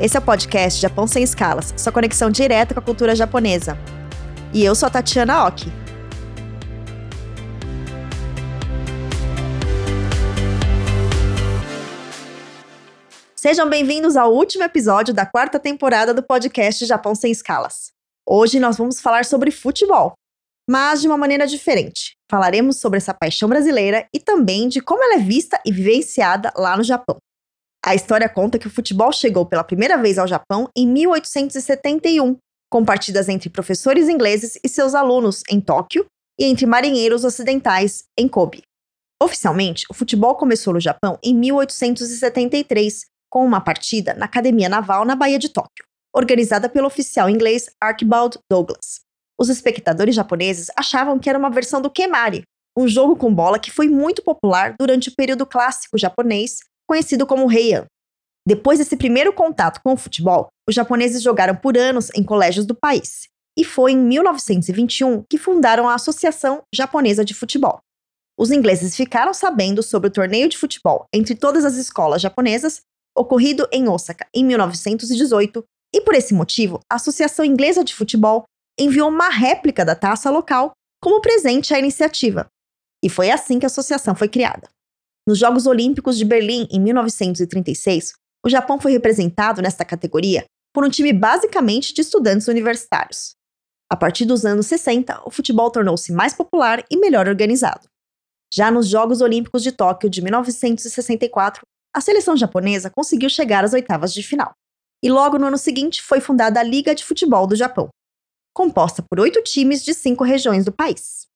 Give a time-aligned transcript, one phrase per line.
[0.00, 3.76] Esse é o podcast Japão Sem Escalas, sua conexão direta com a cultura japonesa.
[4.50, 5.70] E eu sou a Tatiana Oki.
[13.36, 17.92] Sejam bem-vindos ao último episódio da quarta temporada do podcast Japão Sem Escalas.
[18.26, 20.14] Hoje nós vamos falar sobre futebol,
[20.66, 22.12] mas de uma maneira diferente.
[22.30, 26.74] Falaremos sobre essa paixão brasileira e também de como ela é vista e vivenciada lá
[26.74, 27.18] no Japão.
[27.84, 32.36] A história conta que o futebol chegou pela primeira vez ao Japão em 1871,
[32.70, 36.04] com partidas entre professores ingleses e seus alunos em Tóquio
[36.38, 38.62] e entre marinheiros ocidentais em Kobe.
[39.22, 45.16] Oficialmente, o futebol começou no Japão em 1873, com uma partida na Academia Naval na
[45.16, 49.00] Baía de Tóquio, organizada pelo oficial inglês Archibald Douglas.
[49.38, 52.42] Os espectadores japoneses achavam que era uma versão do Kemari,
[52.76, 57.48] um jogo com bola que foi muito popular durante o período clássico japonês conhecido como
[57.48, 57.86] Heian.
[58.44, 62.74] Depois desse primeiro contato com o futebol, os japoneses jogaram por anos em colégios do
[62.74, 63.28] país.
[63.56, 67.78] E foi em 1921 que fundaram a Associação Japonesa de Futebol.
[68.36, 72.80] Os ingleses ficaram sabendo sobre o torneio de futebol entre todas as escolas japonesas,
[73.16, 75.62] ocorrido em Osaka em 1918,
[75.94, 78.42] e por esse motivo, a Associação Inglesa de Futebol
[78.76, 82.48] enviou uma réplica da taça local como presente à iniciativa.
[83.00, 84.68] E foi assim que a associação foi criada.
[85.30, 88.14] Nos Jogos Olímpicos de Berlim, em 1936,
[88.44, 90.42] o Japão foi representado nesta categoria
[90.74, 93.36] por um time basicamente de estudantes universitários.
[93.88, 97.86] A partir dos anos 60, o futebol tornou-se mais popular e melhor organizado.
[98.52, 101.62] Já nos Jogos Olímpicos de Tóquio de 1964,
[101.94, 104.50] a seleção japonesa conseguiu chegar às oitavas de final.
[105.00, 107.88] E logo no ano seguinte foi fundada a Liga de Futebol do Japão,
[108.52, 111.29] composta por oito times de cinco regiões do país.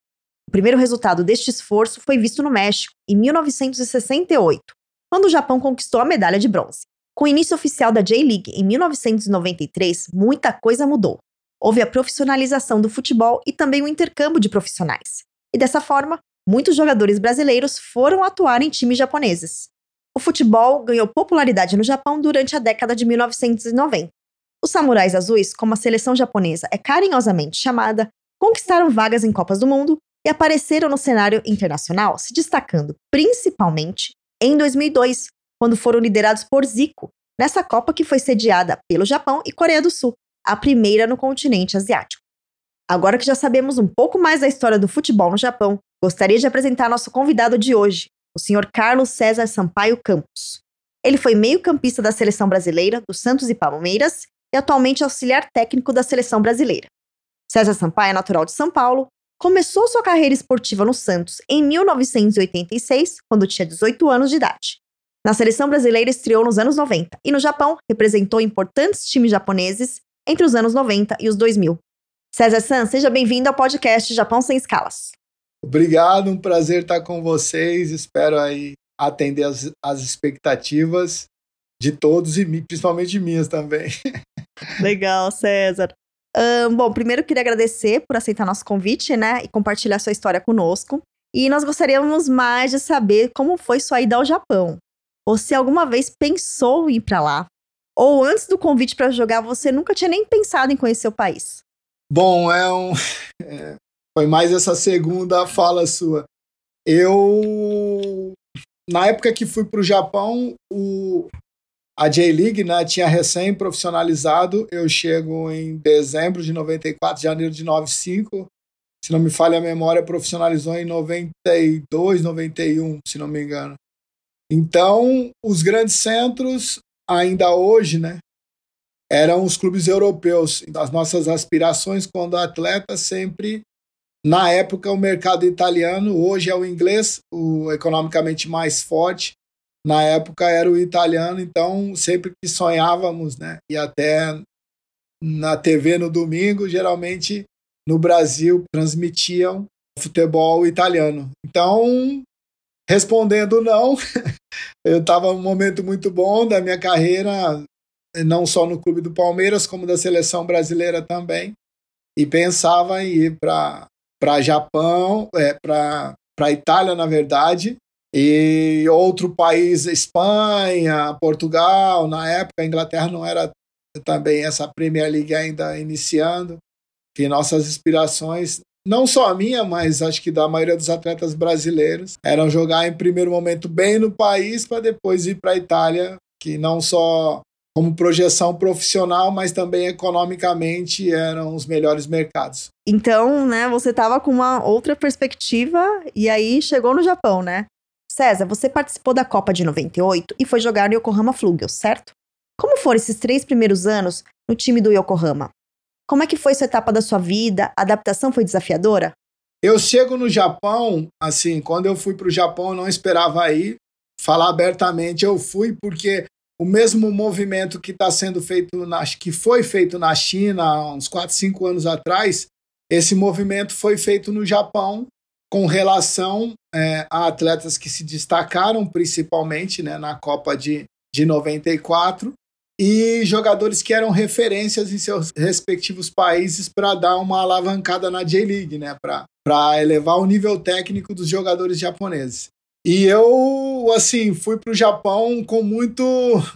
[0.48, 4.62] O primeiro resultado deste esforço foi visto no México, em 1968,
[5.12, 6.83] quando o Japão conquistou a medalha de bronze.
[7.17, 11.19] Com o início oficial da J-League em 1993, muita coisa mudou.
[11.61, 15.23] Houve a profissionalização do futebol e também o intercâmbio de profissionais.
[15.55, 19.68] E dessa forma, muitos jogadores brasileiros foram atuar em times japoneses.
[20.17, 24.08] O futebol ganhou popularidade no Japão durante a década de 1990.
[24.63, 28.08] Os samurais azuis, como a seleção japonesa é carinhosamente chamada,
[28.41, 34.12] conquistaram vagas em Copas do Mundo e apareceram no cenário internacional, se destacando principalmente
[34.42, 35.29] em 2002,
[35.61, 39.90] quando foram liderados por Zico, nessa Copa que foi sediada pelo Japão e Coreia do
[39.90, 40.14] Sul,
[40.45, 42.23] a primeira no continente asiático.
[42.89, 46.46] Agora que já sabemos um pouco mais da história do futebol no Japão, gostaria de
[46.46, 48.68] apresentar nosso convidado de hoje, o Sr.
[48.73, 50.61] Carlos César Sampaio Campos.
[51.02, 56.02] Ele foi meio-campista da seleção brasileira, do Santos e Palmeiras, e atualmente auxiliar técnico da
[56.02, 56.86] seleção brasileira.
[57.51, 59.06] César Sampaio é natural de São Paulo,
[59.44, 64.78] Começou sua carreira esportiva no Santos em 1986, quando tinha 18 anos de idade.
[65.22, 70.46] Na seleção brasileira estreou nos anos 90 e no Japão representou importantes times japoneses entre
[70.46, 71.78] os anos 90 e os 2000.
[72.34, 75.12] César San, seja bem-vindo ao podcast Japão Sem Escalas.
[75.62, 77.90] Obrigado, um prazer estar com vocês.
[77.90, 81.26] Espero aí atender as, as expectativas
[81.78, 83.90] de todos e principalmente minhas também.
[84.80, 85.94] Legal, César.
[86.36, 91.00] Um, bom, primeiro queria agradecer por aceitar nosso convite, né, e compartilhar sua história conosco.
[91.34, 94.78] E nós gostaríamos mais de saber como foi sua ida ao Japão.
[95.28, 97.46] Você alguma vez pensou em ir para lá?
[97.96, 101.62] Ou antes do convite para jogar, você nunca tinha nem pensado em conhecer o país?
[102.11, 102.92] Bom, é um.
[103.42, 103.74] É,
[104.17, 106.24] foi mais essa segunda fala sua.
[106.86, 108.33] Eu.
[108.89, 111.28] Na época que fui para o Japão, o,
[111.96, 114.66] a J-League né, tinha recém profissionalizado.
[114.70, 118.46] Eu chego em dezembro de 94, janeiro de 95.
[119.05, 123.74] Se não me falha a memória, profissionalizou em 92, 91, se não me engano.
[124.50, 126.78] Então, os grandes centros,
[127.08, 128.19] ainda hoje, né,
[129.11, 130.64] eram os clubes europeus.
[130.76, 133.62] As nossas aspirações quando atleta sempre
[134.25, 139.34] na época o mercado italiano, hoje é o inglês, o economicamente mais forte
[139.87, 144.41] na época era o italiano, então sempre que sonhávamos, né, e até
[145.23, 147.44] na TV no domingo, geralmente
[147.88, 149.67] no Brasil transmitiam
[149.99, 151.31] futebol italiano.
[151.47, 152.23] Então,
[152.88, 153.97] respondendo não,
[154.85, 157.62] eu estava num momento muito bom da minha carreira,
[158.25, 161.53] não só no clube do Palmeiras, como da seleção brasileira também,
[162.19, 163.87] e pensava em ir para
[164.20, 167.76] para Japão, é, para para Itália, na verdade,
[168.16, 173.50] e outro país, Espanha, Portugal, na época a Inglaterra não era
[174.05, 176.58] também essa Premier League ainda iniciando,
[177.16, 182.14] que nossas inspirações, não só a minha, mas acho que da maioria dos atletas brasileiros,
[182.25, 186.56] eram jogar em primeiro momento bem no país para depois ir para a Itália, que
[186.56, 187.40] não só
[187.76, 192.69] como projeção profissional, mas também economicamente eram os melhores mercados.
[192.87, 195.84] Então, né, você estava com uma outra perspectiva
[196.14, 197.66] e aí chegou no Japão, né?
[198.14, 202.12] César, você participou da Copa de 98 e foi jogar no Yokohama Flugels, certo?
[202.56, 205.50] Como foram esses três primeiros anos no time do Yokohama?
[206.08, 207.72] Como é que foi essa etapa da sua vida?
[207.76, 209.12] A adaptação foi desafiadora?
[209.61, 213.75] Eu chego no Japão, assim, quando eu fui para o Japão, eu não esperava ir.
[214.20, 216.25] Falar abertamente, eu fui porque
[216.61, 221.08] o mesmo movimento que está sendo feito, na, que foi feito na China há uns
[221.08, 222.46] 4, 5 anos atrás,
[222.88, 225.08] esse movimento foi feito no Japão
[225.55, 230.85] com relação é, a atletas que se destacaram principalmente né, na Copa de,
[231.15, 232.33] de 94
[232.77, 238.79] e jogadores que eram referências em seus respectivos países para dar uma alavancada na J-League,
[238.79, 242.49] né, para elevar o nível técnico dos jogadores japoneses.
[242.85, 246.05] E eu, assim, fui para o Japão com muito,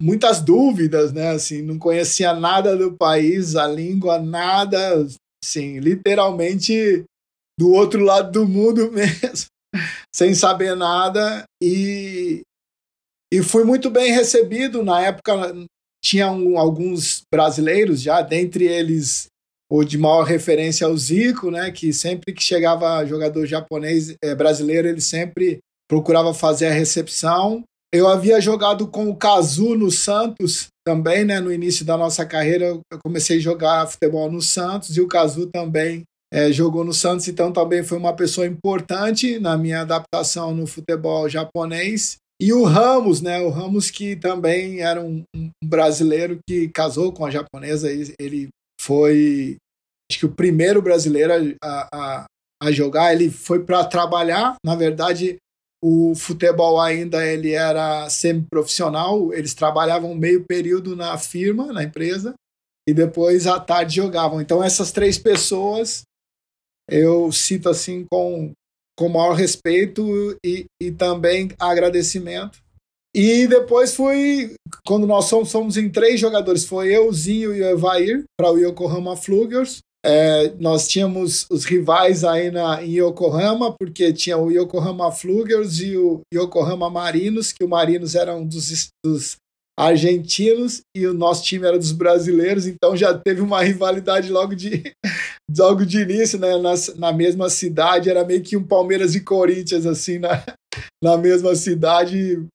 [0.00, 1.30] muitas dúvidas, né?
[1.30, 5.06] Assim, não conhecia nada do país, a língua, nada,
[5.42, 7.06] assim, literalmente
[7.58, 9.46] do outro lado do mundo mesmo,
[10.14, 11.44] sem saber nada.
[11.60, 12.42] E,
[13.34, 14.84] e fui muito bem recebido.
[14.84, 15.52] Na época,
[16.02, 19.26] tinham alguns brasileiros já, dentre eles
[19.70, 21.70] o de maior referência o Zico, né?
[21.70, 25.58] Que sempre que chegava jogador japonês é, brasileiro, ele sempre
[25.90, 27.64] procurava fazer a recepção.
[27.92, 31.40] Eu havia jogado com o Kazu no Santos também, né?
[31.40, 35.48] No início da nossa carreira, eu comecei a jogar futebol no Santos e o Kazu
[35.52, 40.66] também é, jogou no Santos, então também foi uma pessoa importante na minha adaptação no
[40.66, 42.18] futebol japonês.
[42.40, 43.40] E o Ramos, né?
[43.40, 47.88] O Ramos que também era um, um brasileiro que casou com a japonesa,
[48.20, 48.48] ele
[48.80, 49.56] foi,
[50.10, 52.26] acho que o primeiro brasileiro a, a,
[52.62, 53.12] a jogar.
[53.12, 55.38] Ele foi para trabalhar, na verdade,
[55.82, 62.34] o futebol ainda ele era semi-profissional, eles trabalhavam meio período na firma, na empresa,
[62.88, 64.40] e depois à tarde jogavam.
[64.40, 66.02] Então essas três pessoas
[66.88, 68.52] eu cito assim com,
[68.98, 72.58] com maior respeito e, e também agradecimento.
[73.14, 74.54] E depois foi,
[74.86, 78.58] quando nós somos, somos em três jogadores, foi eu, Zinho e o Evair para o
[78.58, 79.78] Yokohama Flugers.
[80.04, 85.96] É, nós tínhamos os rivais aí na, em Yokohama, porque tinha o Yokohama Flugers e
[85.96, 89.36] o Yokohama Marinos, que o Marinos era um dos, dos
[89.78, 94.92] argentinos e o nosso time era dos brasileiros, então já teve uma rivalidade logo de,
[95.56, 96.56] logo de início, né?
[96.58, 100.44] Na, na mesma cidade, era meio que um Palmeiras e Corinthians, assim, na,
[101.02, 102.46] na mesma cidade.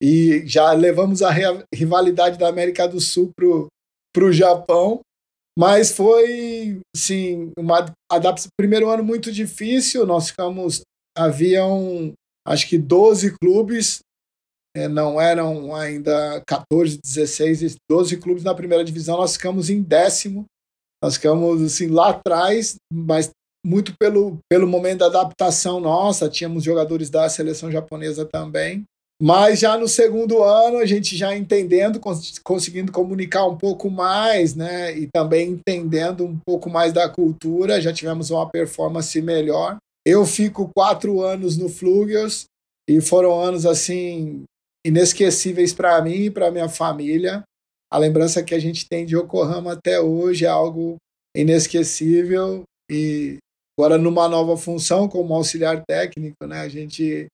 [0.00, 1.30] E já levamos a
[1.74, 5.00] rivalidade da América do Sul para o Japão.
[5.58, 8.48] Mas foi, sim, uma adaptação.
[8.56, 10.82] Primeiro ano muito difícil, nós ficamos.
[11.16, 12.12] Haviam,
[12.46, 13.98] acho que 12 clubes,
[14.76, 20.44] é, não eram ainda 14, 16, 12 clubes na primeira divisão, nós ficamos em décimo.
[21.02, 23.30] Nós ficamos assim lá atrás, mas
[23.64, 28.84] muito pelo, pelo momento da adaptação nossa, tínhamos jogadores da seleção japonesa também.
[29.20, 34.54] Mas já no segundo ano, a gente já entendendo, cons conseguindo comunicar um pouco mais,
[34.54, 34.96] né?
[34.96, 39.76] E também entendendo um pouco mais da cultura, já tivemos uma performance melhor.
[40.06, 42.44] Eu fico quatro anos no Flugels
[42.88, 44.44] e foram anos assim
[44.86, 47.42] inesquecíveis para mim e para minha família.
[47.90, 50.96] A lembrança que a gente tem de Yokohama até hoje é algo
[51.34, 53.38] inesquecível e
[53.78, 56.60] agora numa nova função como auxiliar técnico, né?
[56.60, 57.28] A gente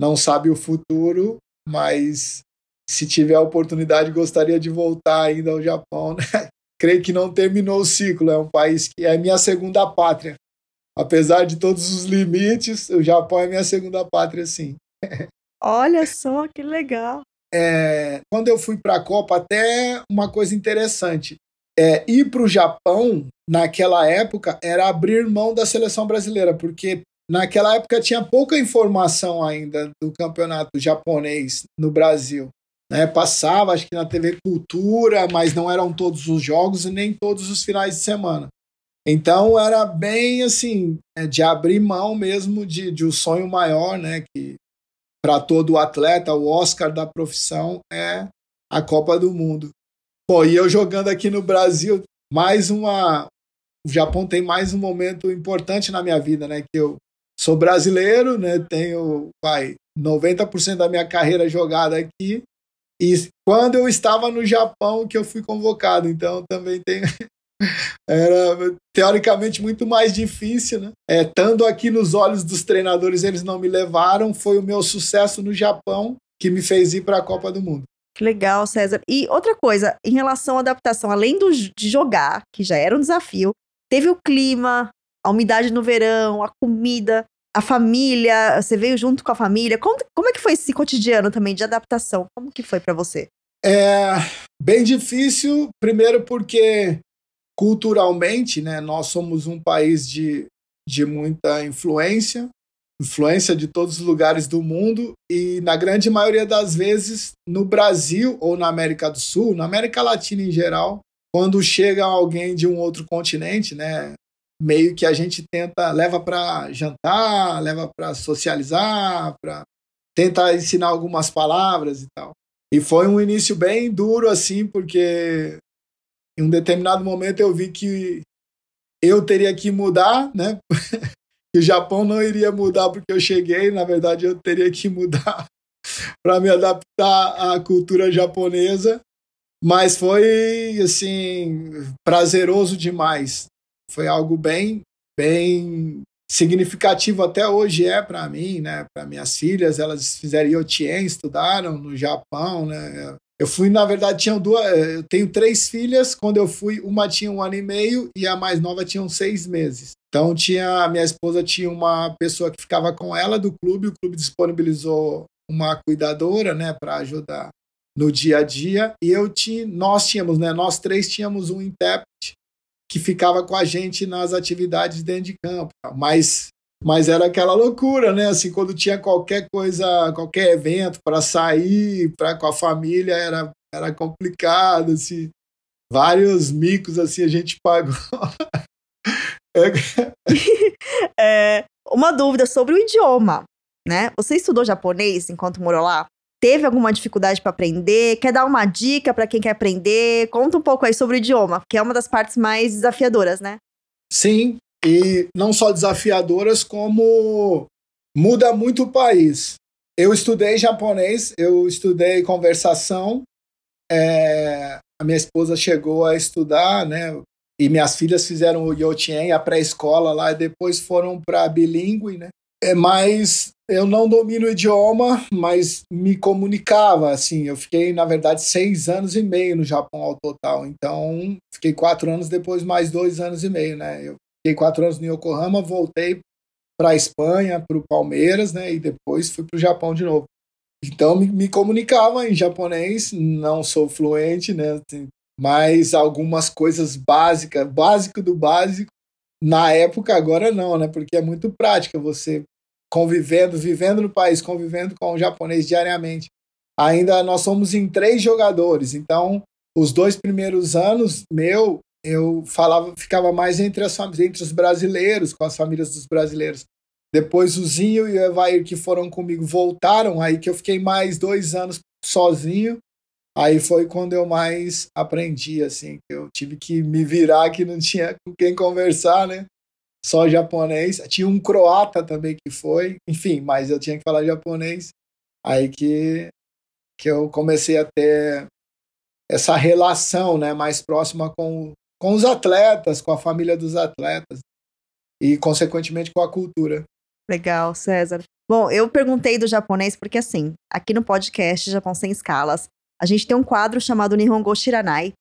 [0.00, 2.42] não sabe o futuro, mas
[2.88, 6.14] se tiver a oportunidade, gostaria de voltar ainda ao Japão.
[6.14, 6.22] Né?
[6.80, 10.36] Creio que não terminou o ciclo, é um país que é minha segunda pátria.
[10.96, 14.76] Apesar de todos os limites, o Japão é minha segunda pátria, sim.
[15.62, 17.22] Olha só que legal.
[17.54, 21.36] É, quando eu fui para a Copa, até uma coisa interessante.
[21.78, 27.76] É, ir para o Japão, naquela época, era abrir mão da seleção brasileira, porque Naquela
[27.76, 32.48] época tinha pouca informação ainda do campeonato japonês no Brasil.
[32.90, 33.06] Né?
[33.06, 37.50] Passava, acho que na TV Cultura, mas não eram todos os jogos e nem todos
[37.50, 38.48] os finais de semana.
[39.06, 44.24] Então era bem assim, é, de abrir mão mesmo de, de um sonho maior, né?
[44.34, 44.47] Que
[45.22, 48.28] para todo atleta, o Oscar da profissão é
[48.70, 49.70] a Copa do Mundo.
[50.28, 53.26] Pô, e eu jogando aqui no Brasil, mais uma.
[53.86, 56.62] O Japão tem mais um momento importante na minha vida, né?
[56.62, 56.96] Que eu
[57.38, 58.58] sou brasileiro, né?
[58.58, 62.42] Tenho, vai, 90% da minha carreira jogada aqui.
[63.00, 67.00] E quando eu estava no Japão que eu fui convocado, então também tem
[68.08, 70.92] era teoricamente muito mais difícil, né?
[71.08, 74.32] É, estando aqui nos olhos dos treinadores, eles não me levaram.
[74.32, 77.82] Foi o meu sucesso no Japão que me fez ir para a Copa do Mundo.
[78.16, 79.00] Que legal, César.
[79.08, 83.00] E outra coisa, em relação à adaptação, além do, de jogar, que já era um
[83.00, 83.52] desafio,
[83.88, 84.90] teve o clima,
[85.24, 87.24] a umidade no verão, a comida,
[87.56, 89.78] a família, você veio junto com a família.
[89.78, 92.26] Como, como é que foi esse cotidiano também de adaptação?
[92.36, 93.28] Como que foi para você?
[93.64, 94.14] É
[94.62, 97.00] bem difícil, primeiro porque
[97.58, 100.46] culturalmente, né, nós somos um país de,
[100.88, 102.48] de muita influência,
[103.02, 108.38] influência de todos os lugares do mundo e na grande maioria das vezes no Brasil
[108.40, 111.00] ou na América do Sul, na América Latina em geral,
[111.34, 114.14] quando chega alguém de um outro continente, né,
[114.62, 119.64] meio que a gente tenta leva para jantar, leva para socializar, para
[120.16, 122.30] tentar ensinar algumas palavras e tal.
[122.72, 125.58] E foi um início bem duro assim, porque
[126.38, 128.22] em um determinado momento eu vi que
[129.02, 130.58] eu teria que mudar, né?
[131.52, 135.46] que o Japão não iria mudar porque eu cheguei, na verdade eu teria que mudar
[136.24, 139.00] para me adaptar à cultura japonesa,
[139.62, 141.70] mas foi assim
[142.06, 143.46] prazeroso demais.
[143.90, 144.82] Foi algo bem
[145.18, 148.86] bem significativo até hoje é para mim, né?
[148.94, 153.16] Para minhas filhas, elas fizeram Yotien, estudaram no Japão, né?
[153.40, 154.64] Eu fui, na verdade, tinha duas.
[154.76, 156.14] Eu tenho três filhas.
[156.14, 159.46] Quando eu fui, uma tinha um ano e meio e a mais nova tinha seis
[159.46, 159.92] meses.
[160.08, 163.92] Então tinha a minha esposa tinha uma pessoa que ficava com ela do clube, o
[164.00, 167.50] clube disponibilizou uma cuidadora, né, para ajudar
[167.96, 172.32] no dia a dia, e eu tinha, nós tínhamos, né, nós três tínhamos um intérprete
[172.90, 176.48] que ficava com a gente nas atividades dentro de campo, mas
[176.82, 178.26] mas era aquela loucura, né?
[178.26, 183.92] Assim, quando tinha qualquer coisa, qualquer evento para sair, para com a família era era
[183.92, 185.30] complicado, assim.
[185.92, 187.94] Vários micos assim a gente pagou.
[191.18, 193.44] é, uma dúvida sobre o idioma,
[193.86, 194.10] né?
[194.16, 196.06] Você estudou japonês enquanto morou lá?
[196.40, 198.16] Teve alguma dificuldade para aprender?
[198.16, 200.28] Quer dar uma dica para quem quer aprender?
[200.28, 203.56] Conta um pouco aí sobre o idioma, que é uma das partes mais desafiadoras, né?
[204.12, 207.66] Sim, e não só desafiadoras, como
[208.16, 209.54] muda muito o país.
[209.96, 213.22] Eu estudei japonês, eu estudei conversação.
[213.90, 217.20] É, a minha esposa chegou a estudar, né?
[217.60, 222.28] E minhas filhas fizeram o Yotien, a pré-escola lá, e depois foram para bilíngue, né?
[222.62, 227.44] É, mas eu não domino o idioma, mas me comunicava, assim.
[227.44, 230.66] Eu fiquei, na verdade, seis anos e meio no Japão ao total.
[230.66, 234.06] Então, fiquei quatro anos, depois mais dois anos e meio, né?
[234.06, 236.20] Eu fiquei quatro anos no Yokohama, voltei
[236.78, 238.72] para a Espanha, para o Palmeiras, né?
[238.72, 240.26] E depois fui para o Japão de novo.
[240.84, 244.80] Então, me, me, comunicava em japonês, não sou fluente, né?
[244.80, 245.08] Assim,
[245.40, 248.90] mas algumas coisas básicas, básico do básico,
[249.42, 250.86] na época agora não, né?
[250.86, 252.44] Porque é muito prática você
[252.90, 256.28] convivendo, vivendo no país, convivendo com o japonês diariamente.
[256.78, 259.42] Ainda nós somos em três jogadores, então
[259.76, 265.44] os dois primeiros anos meu eu falava, ficava mais entre, as, entre os brasileiros, com
[265.44, 266.64] as famílias dos brasileiros.
[267.12, 271.18] Depois o Zinho e o Evair que foram comigo voltaram, aí que eu fiquei mais
[271.18, 272.78] dois anos sozinho
[273.38, 278.16] Aí foi quando eu mais aprendi, assim, eu tive que me virar, que não tinha
[278.26, 279.46] com quem conversar, né?
[280.04, 281.00] Só japonês.
[281.06, 284.88] Tinha um croata também que foi, enfim, mas eu tinha que falar japonês.
[285.46, 286.30] Aí que,
[286.98, 288.48] que eu comecei a ter
[289.30, 294.38] essa relação, né, mais próxima com, com os atletas, com a família dos atletas
[295.20, 296.84] e, consequentemente, com a cultura.
[297.28, 298.22] Legal, César.
[298.48, 302.68] Bom, eu perguntei do japonês porque, assim, aqui no podcast Japão Sem Escalas,
[303.00, 305.12] a gente tem um quadro chamado Nihongo Shiranai,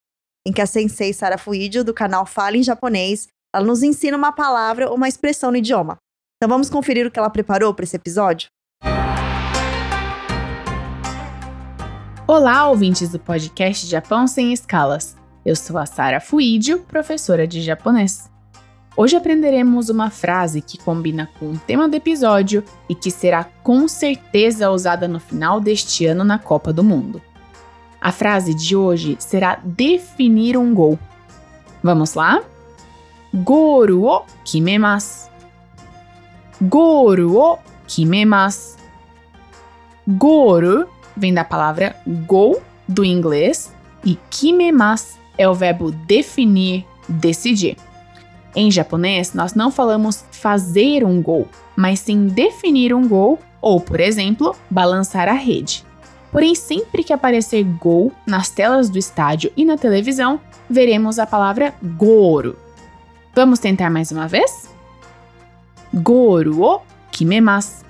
[0.48, 4.32] em que a sensei Sara Fuidio, do canal Fala em Japonês, ela nos ensina uma
[4.32, 5.98] palavra ou uma expressão no idioma.
[6.38, 8.48] Então vamos conferir o que ela preparou para esse episódio?
[12.28, 15.18] Olá, ouvintes do podcast Japão Sem Escalas.
[15.48, 18.30] Eu sou a Sara Fuidio, professora de japonês.
[18.98, 23.88] Hoje aprenderemos uma frase que combina com o tema do episódio e que será com
[23.88, 27.22] certeza usada no final deste ano na Copa do Mundo.
[28.02, 31.00] A frase de hoje será definir um gol.
[31.82, 32.44] Vamos lá?
[33.34, 35.30] Goru o kimemasu.
[36.62, 38.76] Goru o kimemasu.
[40.06, 43.74] Goru vem da palavra gol do inglês
[44.04, 47.78] e kimemasu é o verbo definir, decidir.
[48.56, 54.00] Em japonês, nós não falamos fazer um gol, mas sim definir um gol ou, por
[54.00, 55.86] exemplo, balançar a rede.
[56.32, 60.40] Porém, sempre que aparecer gol nas telas do estádio e na televisão,
[60.70, 62.58] veremos a palavra goro.
[63.34, 64.70] Vamos tentar mais uma vez?
[65.94, 67.86] Goro o kimemasu.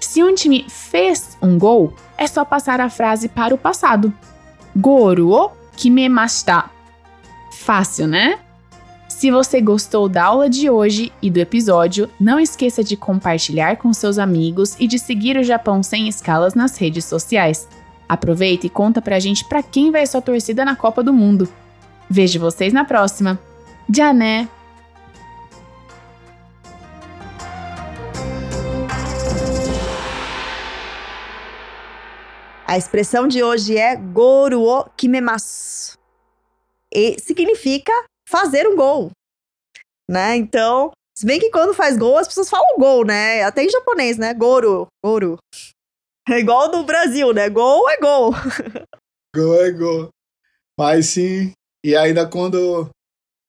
[0.00, 4.12] Se um time fez um gol, é só passar a frase para o passado.
[4.74, 6.70] Goro o kimemashita.
[7.52, 8.38] Fácil, né?
[9.08, 13.92] Se você gostou da aula de hoje e do episódio, não esqueça de compartilhar com
[13.92, 17.68] seus amigos e de seguir o Japão Sem Escalas nas redes sociais.
[18.08, 21.48] Aproveita e conta pra gente pra quem vai sua torcida na Copa do Mundo.
[22.10, 23.38] Vejo vocês na próxima.
[23.88, 24.48] Jané!
[32.72, 35.98] A expressão de hoje é goru o kimemasu.
[36.90, 37.92] E significa
[38.26, 39.10] fazer um gol.
[40.10, 40.36] Né?
[40.36, 43.42] Então, se bem que quando faz gol, as pessoas falam gol, né?
[43.42, 44.32] Até em japonês, né?
[44.32, 45.36] Goro, goro.
[46.26, 47.50] É igual no Brasil, né?
[47.50, 48.32] Gol é gol.
[49.36, 50.08] Gol é gol.
[50.78, 51.52] Mas sim,
[51.84, 52.88] e ainda quando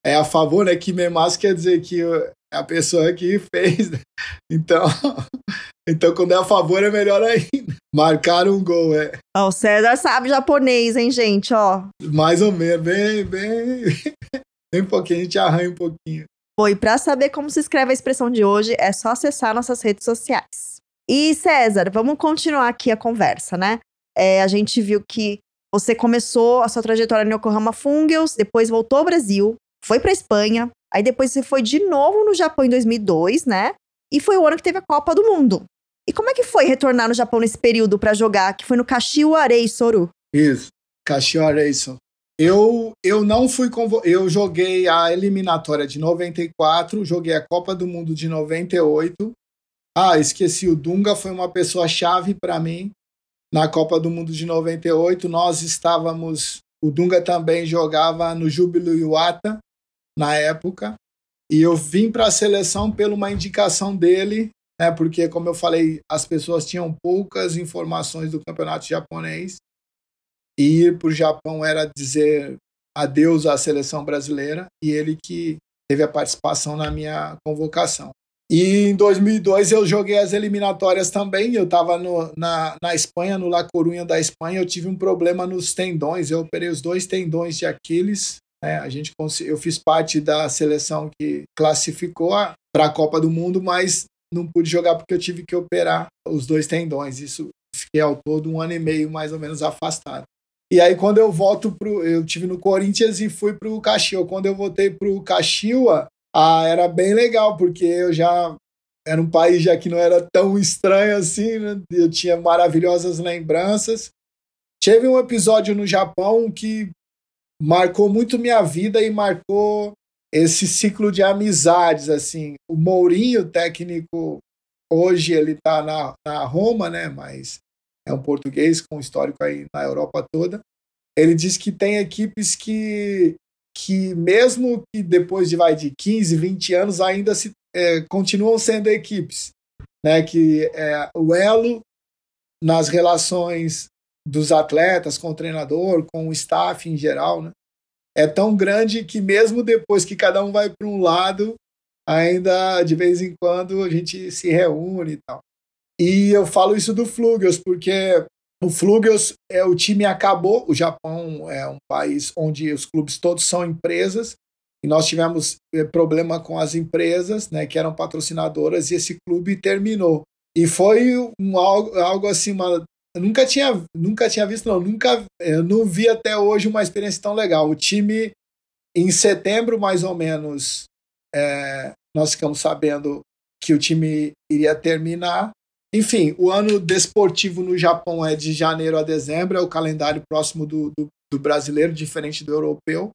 [0.05, 0.75] é a favor, né?
[0.75, 2.01] Que memasso quer dizer que
[2.53, 3.89] a pessoa que fez.
[3.89, 3.99] Né?
[4.51, 4.85] Então,
[5.87, 7.73] então, quando é a favor, é melhor ainda.
[7.93, 9.11] Marcar um gol, é.
[9.35, 11.53] Ó, o César sabe japonês, hein, gente?
[11.53, 11.83] Ó.
[12.01, 13.83] Mais ou menos, bem, bem.
[14.73, 16.25] Bem pouquinho, a gente arranha um pouquinho.
[16.59, 19.83] Bom, e para saber como se escreve a expressão de hoje, é só acessar nossas
[19.83, 20.77] redes sociais.
[21.07, 23.77] E César, vamos continuar aqui a conversa, né?
[24.17, 25.37] É, a gente viu que
[25.73, 30.71] você começou a sua trajetória no Yokohama Fungels, depois voltou ao Brasil, foi para Espanha,
[30.93, 33.73] aí depois você foi de novo no Japão em 2002, né?
[34.11, 35.63] E foi o ano que teve a Copa do Mundo.
[36.07, 38.85] E como é que foi retornar no Japão nesse período para jogar, que foi no
[38.85, 40.09] Kashiwa Soru?
[40.33, 40.67] Isso,
[41.05, 41.97] Kashiwa Soru.
[42.37, 44.01] Eu, eu não fui convo...
[44.03, 49.33] eu joguei a eliminatória de 94, joguei a Copa do Mundo de 98
[49.95, 52.91] ah, esqueci, o Dunga foi uma pessoa chave para mim
[53.53, 55.29] na Copa do Mundo de 98.
[55.29, 59.59] Nós estávamos, o Dunga também jogava no Júbilo Iwata
[60.17, 60.95] na época,
[61.51, 66.01] e eu vim para a seleção pela uma indicação dele, né, porque como eu falei,
[66.09, 69.57] as pessoas tinham poucas informações do campeonato japonês.
[70.57, 72.57] E ir para o Japão era dizer
[72.95, 75.57] adeus à seleção brasileira, e ele que
[75.89, 78.11] teve a participação na minha convocação.
[78.51, 81.55] E em 2002 eu joguei as eliminatórias também.
[81.55, 81.97] Eu estava
[82.37, 84.59] na, na Espanha, no La Coruña da Espanha.
[84.59, 86.29] Eu tive um problema nos tendões.
[86.29, 88.37] Eu operei os dois tendões de Aquiles.
[88.63, 88.79] Né?
[88.79, 92.31] A gente eu fiz parte da seleção que classificou
[92.73, 96.47] para a Copa do Mundo, mas não pude jogar porque eu tive que operar os
[96.47, 97.19] dois tendões.
[97.19, 100.23] Isso fiquei ao todo um ano e meio mais ou menos afastado.
[100.71, 104.25] E aí quando eu volto pro, eu tive no Corinthians e fui para o Caxias.
[104.27, 108.55] Quando eu voltei para o Caxias, ah, era bem legal, porque eu já
[109.05, 111.81] era um país já que não era tão estranho assim, né?
[111.91, 114.09] eu tinha maravilhosas lembranças.
[114.81, 116.89] Teve um episódio no Japão que
[117.63, 119.93] marcou muito minha vida e marcou
[120.33, 122.55] esse ciclo de amizades, assim.
[122.69, 124.39] O Mourinho, técnico,
[124.91, 127.59] hoje ele está na, na Roma, né, mas
[128.05, 130.59] é um português com histórico aí na Europa toda.
[131.17, 133.35] Ele diz que tem equipes que
[133.75, 138.87] que mesmo que depois de, vai, de 15, 20 anos, ainda se, é, continuam sendo
[138.87, 139.49] equipes.
[140.05, 140.21] Né?
[140.21, 141.81] Que é, o elo
[142.63, 143.87] nas relações
[144.27, 147.51] dos atletas com o treinador, com o staff em geral, né?
[148.15, 151.55] é tão grande que mesmo depois que cada um vai para um lado,
[152.07, 155.39] ainda de vez em quando a gente se reúne e tal.
[155.99, 158.25] E eu falo isso do Flugels, porque
[158.63, 160.65] o Flugels, é, o time acabou.
[160.67, 164.35] O Japão é um país onde os clubes todos são empresas.
[164.83, 169.55] E nós tivemos é, problema com as empresas, né, que eram patrocinadoras, e esse clube
[169.55, 170.23] terminou.
[170.55, 172.83] E foi um, algo, algo assim, uma,
[173.15, 177.21] eu nunca tinha, nunca tinha visto, não, nunca, eu não vi até hoje uma experiência
[177.21, 177.69] tão legal.
[177.69, 178.31] O time,
[178.95, 180.85] em setembro, mais ou menos,
[181.33, 183.21] é, nós ficamos sabendo
[183.63, 185.51] que o time iria terminar.
[185.93, 190.65] Enfim, o ano desportivo no Japão é de janeiro a dezembro, é o calendário próximo
[190.65, 193.11] do, do, do brasileiro, diferente do europeu.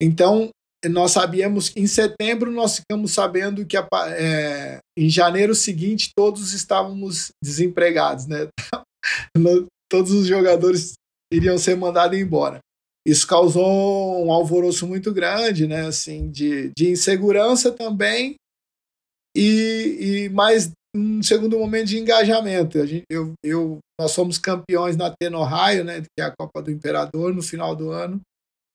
[0.00, 0.48] Então,
[0.88, 7.30] nós sabíamos que em setembro nós ficamos sabendo que é, em janeiro seguinte todos estávamos
[7.42, 8.48] desempregados, né?
[9.90, 10.94] Todos os jogadores
[11.32, 12.58] iriam ser mandados embora.
[13.06, 15.86] Isso causou um alvoroço muito grande, né?
[15.86, 18.36] Assim, de, de insegurança também
[19.36, 22.80] e, e mais um segundo momento de engajamento.
[22.80, 26.62] A gente, eu, eu, nós somos campeões na Teno Raio, né, que é a Copa
[26.62, 28.20] do Imperador, no final do ano.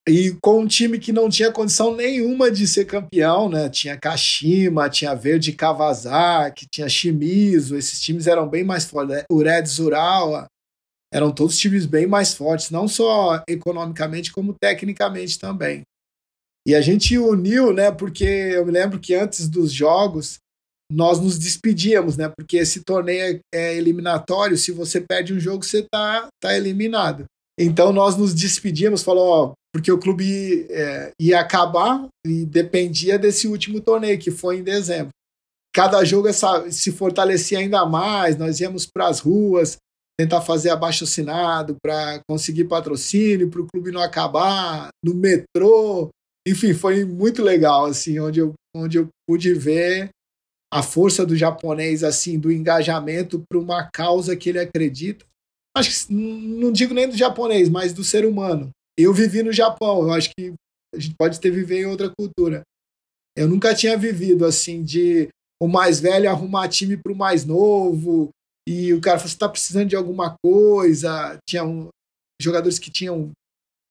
[0.09, 3.69] E com um time que não tinha condição nenhuma de ser campeão, né?
[3.69, 9.15] Tinha Kashima, tinha Verde Kawasaki, tinha Shimizu, esses times eram bem mais fortes.
[9.15, 9.23] Né?
[9.29, 10.47] O Red Urawa,
[11.13, 15.83] eram todos times bem mais fortes, não só economicamente, como tecnicamente também.
[16.67, 17.91] E a gente uniu, né?
[17.91, 20.39] Porque eu me lembro que antes dos jogos,
[20.91, 22.31] nós nos despedíamos, né?
[22.35, 27.25] Porque esse torneio é eliminatório, se você perde um jogo, você tá, tá eliminado.
[27.59, 33.47] Então nós nos despedíamos, falou, ó, porque o clube é, ia acabar e dependia desse
[33.47, 35.09] último torneio, que foi em dezembro.
[35.75, 39.77] Cada jogo essa, se fortalecia ainda mais, nós íamos para as ruas,
[40.19, 46.09] tentar fazer abaixo assinado para conseguir patrocínio, para o clube não acabar, no metrô.
[46.47, 50.09] Enfim, foi muito legal, assim, onde eu, onde eu pude ver
[50.73, 55.25] a força do japonês, assim, do engajamento para uma causa que ele acredita.
[55.75, 58.69] Acho que não digo nem do japonês, mas do ser humano.
[58.97, 60.53] Eu vivi no Japão, eu acho que
[60.93, 62.63] a gente pode ter vivido em outra cultura.
[63.37, 65.29] Eu nunca tinha vivido assim de
[65.61, 68.29] o mais velho arrumar time para o mais novo
[68.67, 71.37] e o cara falou, você está precisando de alguma coisa.
[71.47, 71.89] Tinha um,
[72.41, 73.31] jogadores que tinham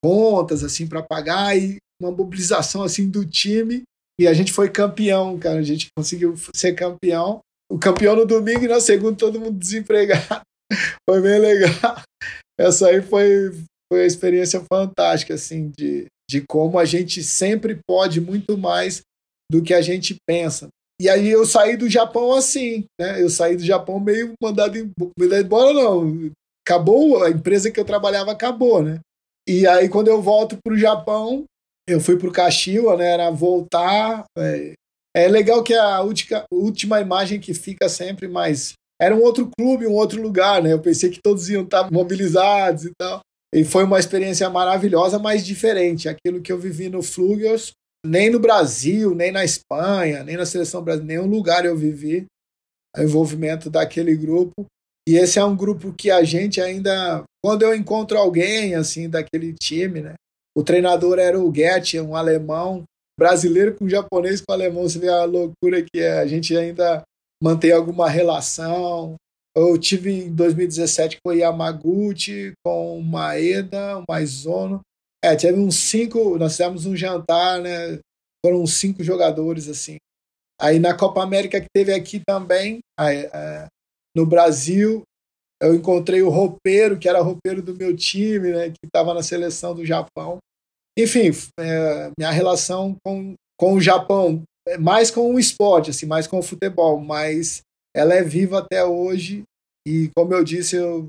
[0.02, 3.82] contas assim para pagar e uma mobilização assim do time
[4.20, 5.60] e a gente foi campeão, cara.
[5.60, 7.40] A gente conseguiu ser campeão.
[7.70, 10.42] O campeão no domingo e na segunda todo mundo desempregado.
[11.08, 11.70] Foi bem legal.
[12.58, 13.52] Essa aí foi,
[13.90, 19.02] foi uma experiência fantástica, assim, de, de como a gente sempre pode muito mais
[19.50, 20.68] do que a gente pensa.
[21.00, 23.22] E aí eu saí do Japão assim, né?
[23.22, 26.30] Eu saí do Japão meio mandado, embora, não.
[26.66, 28.98] Acabou, a empresa que eu trabalhava acabou, né?
[29.48, 31.44] E aí quando eu volto para o Japão,
[31.88, 33.12] eu fui para o Kashiwa, né?
[33.12, 34.24] Era voltar.
[34.36, 34.72] É,
[35.16, 39.86] é legal que a última, última imagem que fica sempre mais era um outro clube,
[39.86, 40.72] um outro lugar, né?
[40.72, 43.20] Eu pensei que todos iam estar mobilizados e tal.
[43.54, 46.08] E foi uma experiência maravilhosa, mas diferente.
[46.08, 47.72] Aquilo que eu vivi no Flugels,
[48.04, 52.26] nem no Brasil, nem na Espanha, nem na seleção brasileira, nenhum lugar eu vivi
[52.96, 54.66] o envolvimento daquele grupo.
[55.08, 59.54] E esse é um grupo que a gente ainda, quando eu encontro alguém assim daquele
[59.54, 60.14] time, né?
[60.56, 62.82] O treinador era o Goethe, um alemão,
[63.18, 66.18] brasileiro com japonês com alemão, você vê a loucura que é.
[66.18, 67.02] A gente ainda
[67.42, 69.16] mantém alguma relação.
[69.56, 74.80] Eu tive em 2017 com o Yamaguchi, com o Maeda, o Maizono.
[75.24, 77.98] É, teve uns cinco, nós fizemos um jantar, né?
[78.44, 79.96] Foram uns cinco jogadores, assim.
[80.60, 83.66] Aí na Copa América que teve aqui também, aí, é,
[84.14, 85.02] no Brasil,
[85.60, 88.70] eu encontrei o roupeiro, que era roupeiro do meu time, né?
[88.70, 90.38] Que estava na seleção do Japão.
[90.96, 94.42] Enfim, é, minha relação com, com o Japão
[94.76, 97.62] mais com o esporte, assim, mais com o futebol, mas
[97.94, 99.42] ela é viva até hoje
[99.86, 101.08] e como eu disse, eu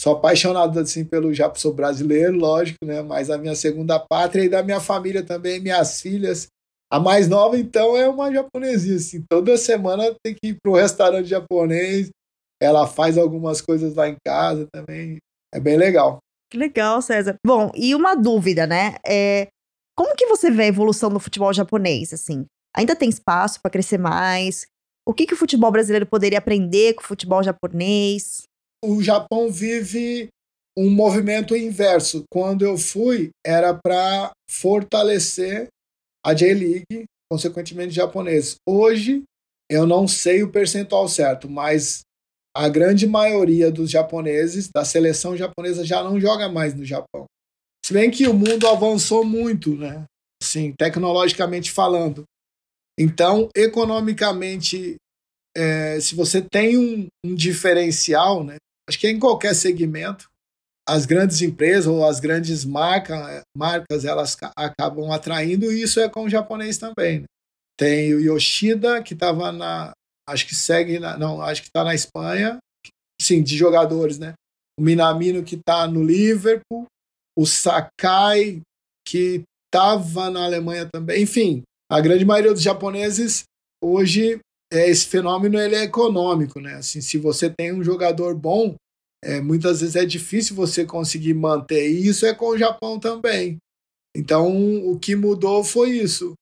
[0.00, 4.48] sou apaixonado assim pelo Japão, sou brasileiro, lógico, né, mas a minha segunda pátria e
[4.48, 6.46] da minha família também, minhas filhas,
[6.90, 10.76] a mais nova então é uma japonesinha, assim, toda semana tem que ir para um
[10.76, 12.10] restaurante japonês,
[12.62, 15.18] ela faz algumas coisas lá em casa também,
[15.52, 16.18] é bem legal.
[16.50, 17.36] Que legal, César.
[17.44, 18.94] Bom, e uma dúvida, né?
[19.04, 19.48] É,
[19.96, 22.46] como que você vê a evolução do futebol japonês, assim?
[22.76, 24.66] Ainda tem espaço para crescer mais?
[25.06, 28.42] O que, que o futebol brasileiro poderia aprender com o futebol japonês?
[28.84, 30.28] O Japão vive
[30.76, 32.24] um movimento inverso.
[32.30, 35.68] Quando eu fui, era para fortalecer
[36.24, 38.56] a J-League, consequentemente japonês.
[38.68, 39.22] Hoje,
[39.70, 42.02] eu não sei o percentual certo, mas
[42.54, 47.26] a grande maioria dos japoneses, da seleção japonesa, já não joga mais no Japão.
[47.84, 50.04] Se bem que o mundo avançou muito, né?
[50.42, 52.24] Assim, tecnologicamente falando.
[52.98, 54.96] Então, economicamente,
[55.56, 58.56] é, se você tem um, um, diferencial, né,
[58.88, 60.28] acho que é em qualquer segmento,
[60.88, 66.24] as grandes empresas ou as grandes marca, marcas elas acabam atraindo, e isso é com
[66.24, 67.20] o japonês também.
[67.20, 67.26] Né?
[67.76, 69.92] Tem o Yoshida, que estava na.
[70.28, 70.98] Acho que segue.
[70.98, 72.58] Na, não, acho que está na Espanha.
[73.20, 74.34] Sim, de jogadores, né?
[74.78, 76.86] O Minamino, que está no Liverpool.
[77.36, 78.62] O Sakai,
[79.06, 81.22] que estava na Alemanha também.
[81.22, 83.44] Enfim, a grande maioria dos japoneses
[83.82, 84.40] hoje
[84.72, 86.74] é, esse fenômeno ele é econômico, né?
[86.74, 88.74] Assim, se você tem um jogador bom,
[89.22, 91.88] é, muitas vezes é difícil você conseguir manter.
[91.88, 93.58] E isso é com o Japão também.
[94.16, 96.34] Então, o que mudou foi isso.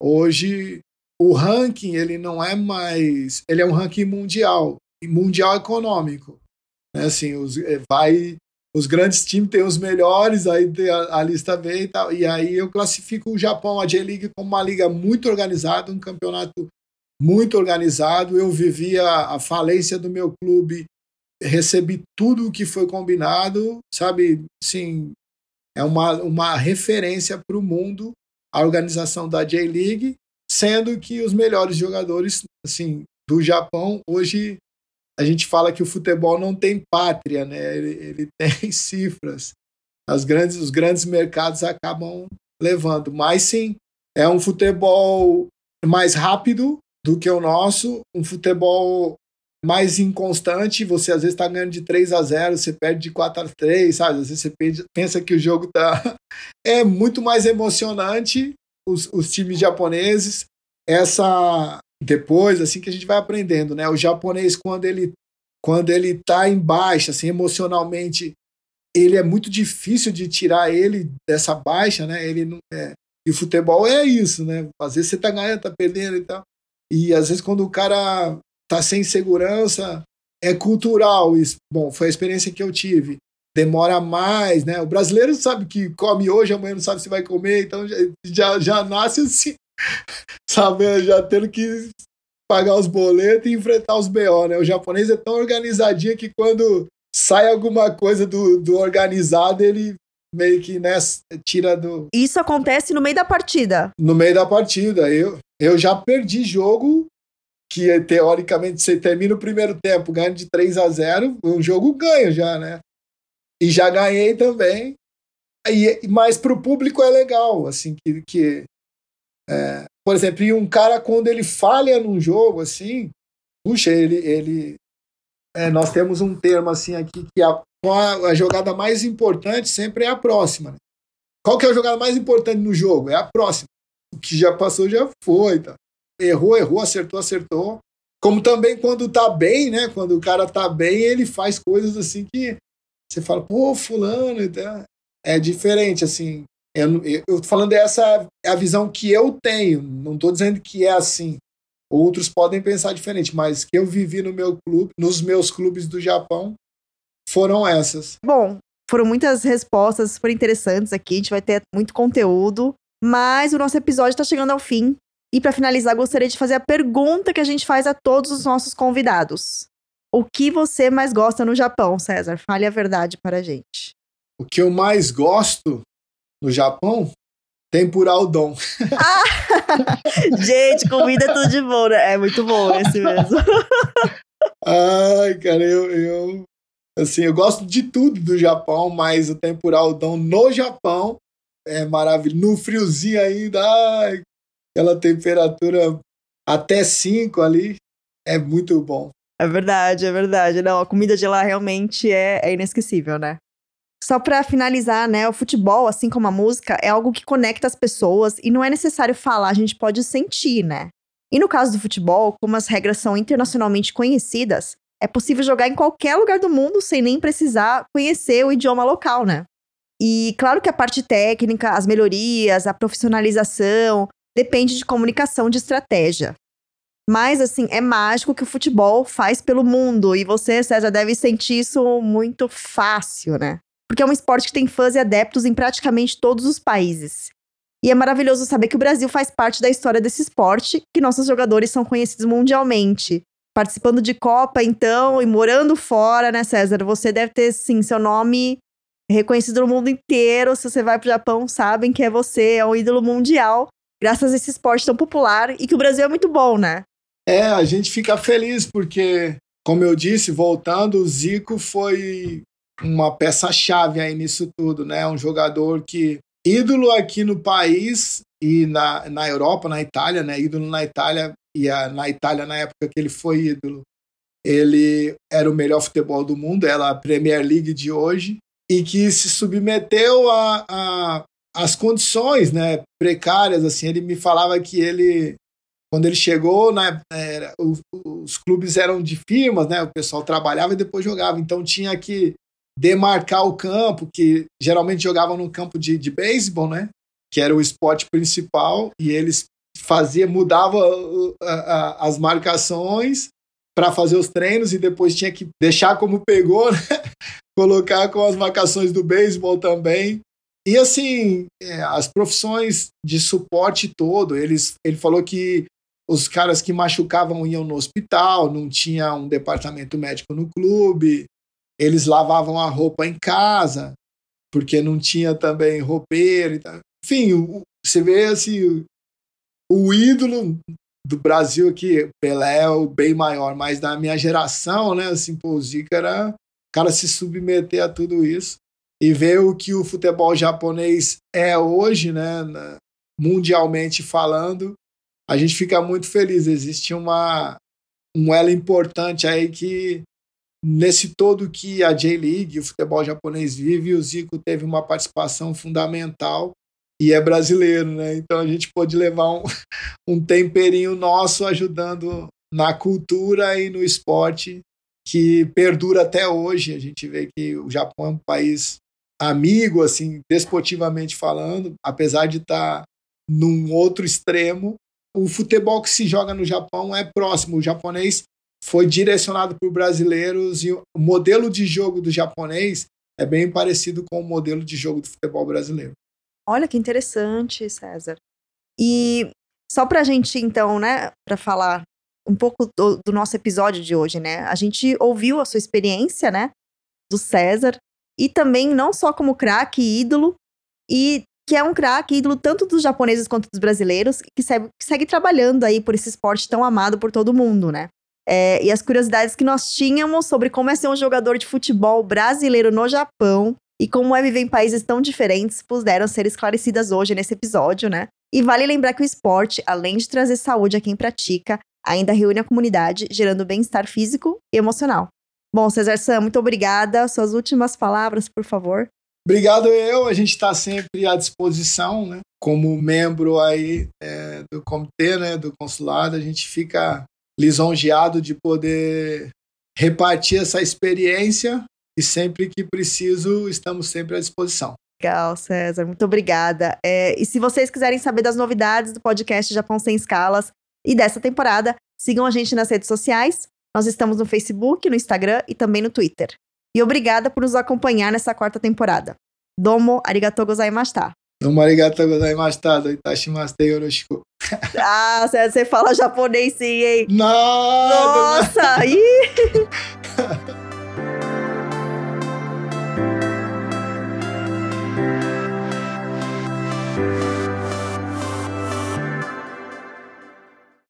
[0.00, 0.80] Hoje,
[1.20, 6.38] o ranking ele não é mais, ele é um ranking mundial, mundial econômico.
[6.94, 7.04] Né?
[7.04, 8.36] Assim, os, é, vai
[8.76, 12.12] os grandes times têm os melhores, aí a, a, lista vem e tal.
[12.12, 16.68] E aí eu classifico o Japão, a J-League, como uma liga muito organizada, um campeonato
[17.20, 18.38] muito organizado.
[18.38, 20.84] Eu vivi a, a falência do meu clube,
[21.42, 24.44] recebi tudo o que foi combinado, sabe?
[24.62, 25.12] Sim,
[25.76, 28.12] é uma, uma referência para o mundo
[28.52, 30.16] a organização da J-League,
[30.50, 34.56] sendo que os melhores jogadores assim, do Japão hoje
[35.18, 37.76] a gente fala que o futebol não tem pátria, né?
[37.76, 39.52] Ele, ele tem cifras.
[40.08, 42.26] As grandes, os grandes mercados acabam
[42.62, 43.12] levando.
[43.12, 43.76] Mas sim,
[44.16, 45.48] é um futebol
[45.84, 49.16] mais rápido do que o nosso, um futebol
[49.64, 53.42] mais inconstante, você às vezes está ganhando de 3 a 0, você perde de 4
[53.42, 54.20] a 3, sabe?
[54.20, 56.16] Às vezes você pensa que o jogo tá
[56.64, 58.54] é muito mais emocionante
[58.88, 60.44] os, os times japoneses.
[60.88, 63.88] Essa depois assim que a gente vai aprendendo, né?
[63.88, 65.12] O japonês quando ele
[65.64, 68.32] quando ele tá em baixa, assim, emocionalmente,
[68.94, 72.26] ele é muito difícil de tirar ele dessa baixa, né?
[72.26, 72.92] Ele não é,
[73.26, 74.68] e futebol é isso, né?
[74.80, 76.42] Às vezes você tá ganhando, tá perdendo e tal.
[76.90, 78.38] E às vezes quando o cara
[78.70, 80.02] tá sem segurança,
[80.42, 81.56] é cultural isso.
[81.72, 83.18] Bom, foi a experiência que eu tive.
[83.56, 84.80] Demora mais, né?
[84.80, 88.58] O brasileiro sabe que come hoje, amanhã não sabe se vai comer, então já, já,
[88.60, 89.54] já nasce assim,
[90.48, 91.02] sabe?
[91.02, 91.90] Já tendo que
[92.50, 94.58] pagar os boletos e enfrentar os BO, né?
[94.58, 99.94] O japonês é tão organizadinho que quando sai alguma coisa do, do organizado, ele
[100.34, 100.96] meio que né,
[101.44, 102.08] tira do.
[102.14, 103.90] Isso acontece no meio da partida.
[103.98, 105.12] No meio da partida.
[105.12, 107.06] Eu, eu já perdi jogo
[107.70, 112.32] que teoricamente você termina o primeiro tempo ganhando de 3 a 0, um jogo ganho
[112.32, 112.80] já, né?
[113.60, 114.94] E já ganhei também.
[115.68, 118.64] E, mas para o público é legal, assim, que, que
[119.48, 123.10] é, por exemplo, e um cara quando ele falha num jogo, assim,
[123.66, 124.76] puxa, ele, ele
[125.56, 127.62] é, nós temos um termo assim aqui que a,
[128.26, 130.72] a, jogada mais importante sempre é a próxima.
[130.72, 130.76] Né?
[131.44, 133.10] Qual que é a jogada mais importante no jogo?
[133.10, 133.66] É a próxima.
[134.14, 135.74] O que já passou já foi, tá?
[136.20, 137.78] errou, errou, acertou, acertou.
[138.20, 139.88] Como também quando tá bem, né?
[139.88, 142.56] Quando o cara tá bem, ele faz coisas assim que
[143.10, 144.84] você fala, pô, fulano, então,
[145.24, 146.44] é diferente, assim.
[146.74, 150.86] Eu, eu tô falando essa é a visão que eu tenho, não tô dizendo que
[150.86, 151.38] é assim.
[151.90, 156.00] Outros podem pensar diferente, mas que eu vivi no meu clube, nos meus clubes do
[156.00, 156.54] Japão,
[157.28, 158.16] foram essas.
[158.24, 158.58] Bom,
[158.90, 163.76] foram muitas respostas super interessantes aqui, a gente vai ter muito conteúdo, mas o nosso
[163.76, 164.96] episódio está chegando ao fim.
[165.34, 168.44] E para finalizar, gostaria de fazer a pergunta que a gente faz a todos os
[168.44, 169.66] nossos convidados.
[170.12, 172.40] O que você mais gosta no Japão, César?
[172.50, 173.90] Fale a verdade para a gente.
[174.40, 175.82] O que eu mais gosto
[176.42, 177.10] no Japão?
[177.70, 178.54] Tempura udon.
[178.98, 179.22] Ah!
[180.40, 182.14] gente, comida é tudo de bom, né?
[182.14, 183.38] É muito bom esse mesmo.
[184.64, 186.44] Ai, cara, eu, eu
[186.98, 191.16] assim, eu gosto de tudo do Japão, mas o tempura udon no Japão
[191.66, 192.40] é maravilhoso.
[192.40, 194.22] No friozinho ainda, ai,
[194.74, 195.98] aquela temperatura
[196.48, 197.76] até 5 ali,
[198.26, 199.10] é muito bom.
[199.40, 200.62] É verdade, é verdade.
[200.62, 203.36] Não, a comida de lá realmente é, é inesquecível, né?
[204.08, 207.74] Só para finalizar, né, o futebol, assim como a música, é algo que conecta as
[207.74, 210.88] pessoas e não é necessário falar, a gente pode sentir, né?
[211.30, 215.74] E no caso do futebol, como as regras são internacionalmente conhecidas, é possível jogar em
[215.74, 219.44] qualquer lugar do mundo sem nem precisar conhecer o idioma local, né?
[220.00, 226.34] E claro que a parte técnica, as melhorias, a profissionalização, depende de comunicação de estratégia.
[227.06, 230.16] Mas, assim, é mágico que o futebol faz pelo mundo.
[230.16, 233.60] E você, César, deve sentir isso muito fácil, né?
[233.88, 237.30] Porque é um esporte que tem fãs e adeptos em praticamente todos os países.
[237.84, 241.26] E é maravilhoso saber que o Brasil faz parte da história desse esporte, que nossos
[241.26, 243.22] jogadores são conhecidos mundialmente.
[243.54, 246.84] Participando de Copa, então, e morando fora, né, César?
[246.84, 248.58] Você deve ter, sim, seu nome
[249.10, 250.54] reconhecido no mundo inteiro.
[250.54, 253.68] Se você vai pro Japão, sabem que é você, é um ídolo mundial
[254.00, 256.82] graças a esse esporte tão popular e que o Brasil é muito bom, né?
[257.28, 262.42] É, a gente fica feliz porque, como eu disse, voltando, o Zico foi
[262.82, 265.06] uma peça-chave aí nisso tudo, né?
[265.06, 270.38] Um jogador que ídolo aqui no país e na, na Europa, na Itália, né?
[270.40, 273.82] Ídolo na Itália e a, na Itália na época que ele foi ídolo,
[274.44, 278.38] ele era o melhor futebol do mundo, era a Premier League de hoje
[278.70, 281.24] e que se submeteu a, a
[281.58, 285.34] as condições né, precárias, assim, ele me falava que ele,
[285.92, 290.74] quando ele chegou, né, era, os, os, clubes eram de firmas, né, o pessoal trabalhava
[290.74, 292.34] e depois jogava, então tinha que
[292.78, 296.88] demarcar o campo, que geralmente jogavam no campo de, de beisebol, né,
[297.32, 300.78] que era o esporte principal, e eles fazia mudava
[301.98, 303.28] as marcações
[303.76, 306.78] para fazer os treinos e depois tinha que deixar como pegou, né?
[307.56, 310.20] colocar com as marcações do beisebol também.
[310.66, 315.66] E assim, é, as profissões de suporte todo, eles, ele falou que
[316.08, 321.26] os caras que machucavam iam no hospital, não tinha um departamento médico no clube,
[321.78, 323.92] eles lavavam a roupa em casa,
[324.52, 326.80] porque não tinha também roupeiro e tal.
[327.04, 328.84] Enfim, o, você vê assim, o,
[329.70, 330.58] o ídolo
[331.06, 335.54] do Brasil aqui, Pelé é o bem maior, mas da minha geração, né, assim, pô,
[335.54, 336.34] o Zica era o
[336.74, 338.58] cara se submeter a tudo isso
[339.00, 342.42] e ver o que o futebol japonês é hoje, né,
[343.18, 344.74] mundialmente falando,
[345.28, 346.46] a gente fica muito feliz.
[346.46, 347.56] Existe uma
[348.16, 350.02] um elo importante aí que
[350.64, 356.52] nesse todo que a J-League, o futebol japonês vive, o Zico teve uma participação fundamental
[357.00, 358.16] e é brasileiro, né?
[358.16, 359.42] Então a gente pode levar um,
[360.08, 364.60] um temperinho nosso ajudando na cultura e no esporte
[365.06, 366.74] que perdura até hoje.
[366.74, 368.78] A gente vê que o Japão é um país
[369.20, 372.84] amigo, assim, desportivamente falando, apesar de estar tá
[373.28, 374.74] num outro extremo.
[375.16, 377.56] O futebol que se joga no Japão é próximo.
[377.56, 378.24] O japonês
[378.62, 382.86] foi direcionado por brasileiros e o modelo de jogo do japonês
[383.18, 385.92] é bem parecido com o modelo de jogo do futebol brasileiro.
[386.46, 388.16] Olha que interessante, César.
[388.78, 389.30] E
[389.70, 391.82] só para a gente, então, né, para falar
[392.26, 394.40] um pouco do, do, nosso episódio de hoje, né?
[394.40, 396.50] A gente ouviu a sua experiência, né,
[397.10, 397.76] do César,
[398.18, 400.34] e também não só como craque ídolo,
[400.90, 404.84] e que é um craque ídolo tanto dos japoneses quanto dos brasileiros, que segue, que
[404.84, 407.88] segue trabalhando aí por esse esporte tão amado por todo mundo, né?
[408.30, 412.02] É, e as curiosidades que nós tínhamos sobre como é ser um jogador de futebol
[412.02, 417.14] brasileiro no Japão e como é viver em países tão diferentes puderam ser esclarecidas hoje
[417.14, 418.08] nesse episódio, né?
[418.34, 422.38] E vale lembrar que o esporte, além de trazer saúde a quem pratica, ainda reúne
[422.38, 425.08] a comunidade, gerando bem-estar físico e emocional.
[425.54, 427.08] Bom, Cesar Sam, muito obrigada.
[427.08, 428.88] Suas últimas palavras, por favor.
[429.26, 432.20] Obrigado eu, a gente está sempre à disposição, né?
[432.40, 437.04] Como membro aí é, do comitê, né, do consulado, a gente fica
[437.38, 439.30] lisonjeado de poder
[439.76, 441.64] repartir essa experiência
[441.96, 444.74] e sempre que preciso, estamos sempre à disposição.
[445.00, 446.76] Legal, César, muito obrigada.
[446.84, 450.50] É, e se vocês quiserem saber das novidades do podcast Japão Sem Escalas
[450.84, 453.46] e dessa temporada, sigam a gente nas redes sociais.
[453.76, 456.34] Nós estamos no Facebook, no Instagram e também no Twitter.
[456.76, 459.14] E obrigada por nos acompanhar nessa quarta temporada.
[459.58, 461.12] Domo arigatou gozaimashita.
[461.40, 462.80] Domo arigatou gozaimashita.
[462.80, 464.22] Doitashimashite yoroshiku.
[464.78, 467.06] Ah, você fala japonês sim, hein?
[467.10, 468.86] Nada, Nossa!
[468.86, 470.58] Ih!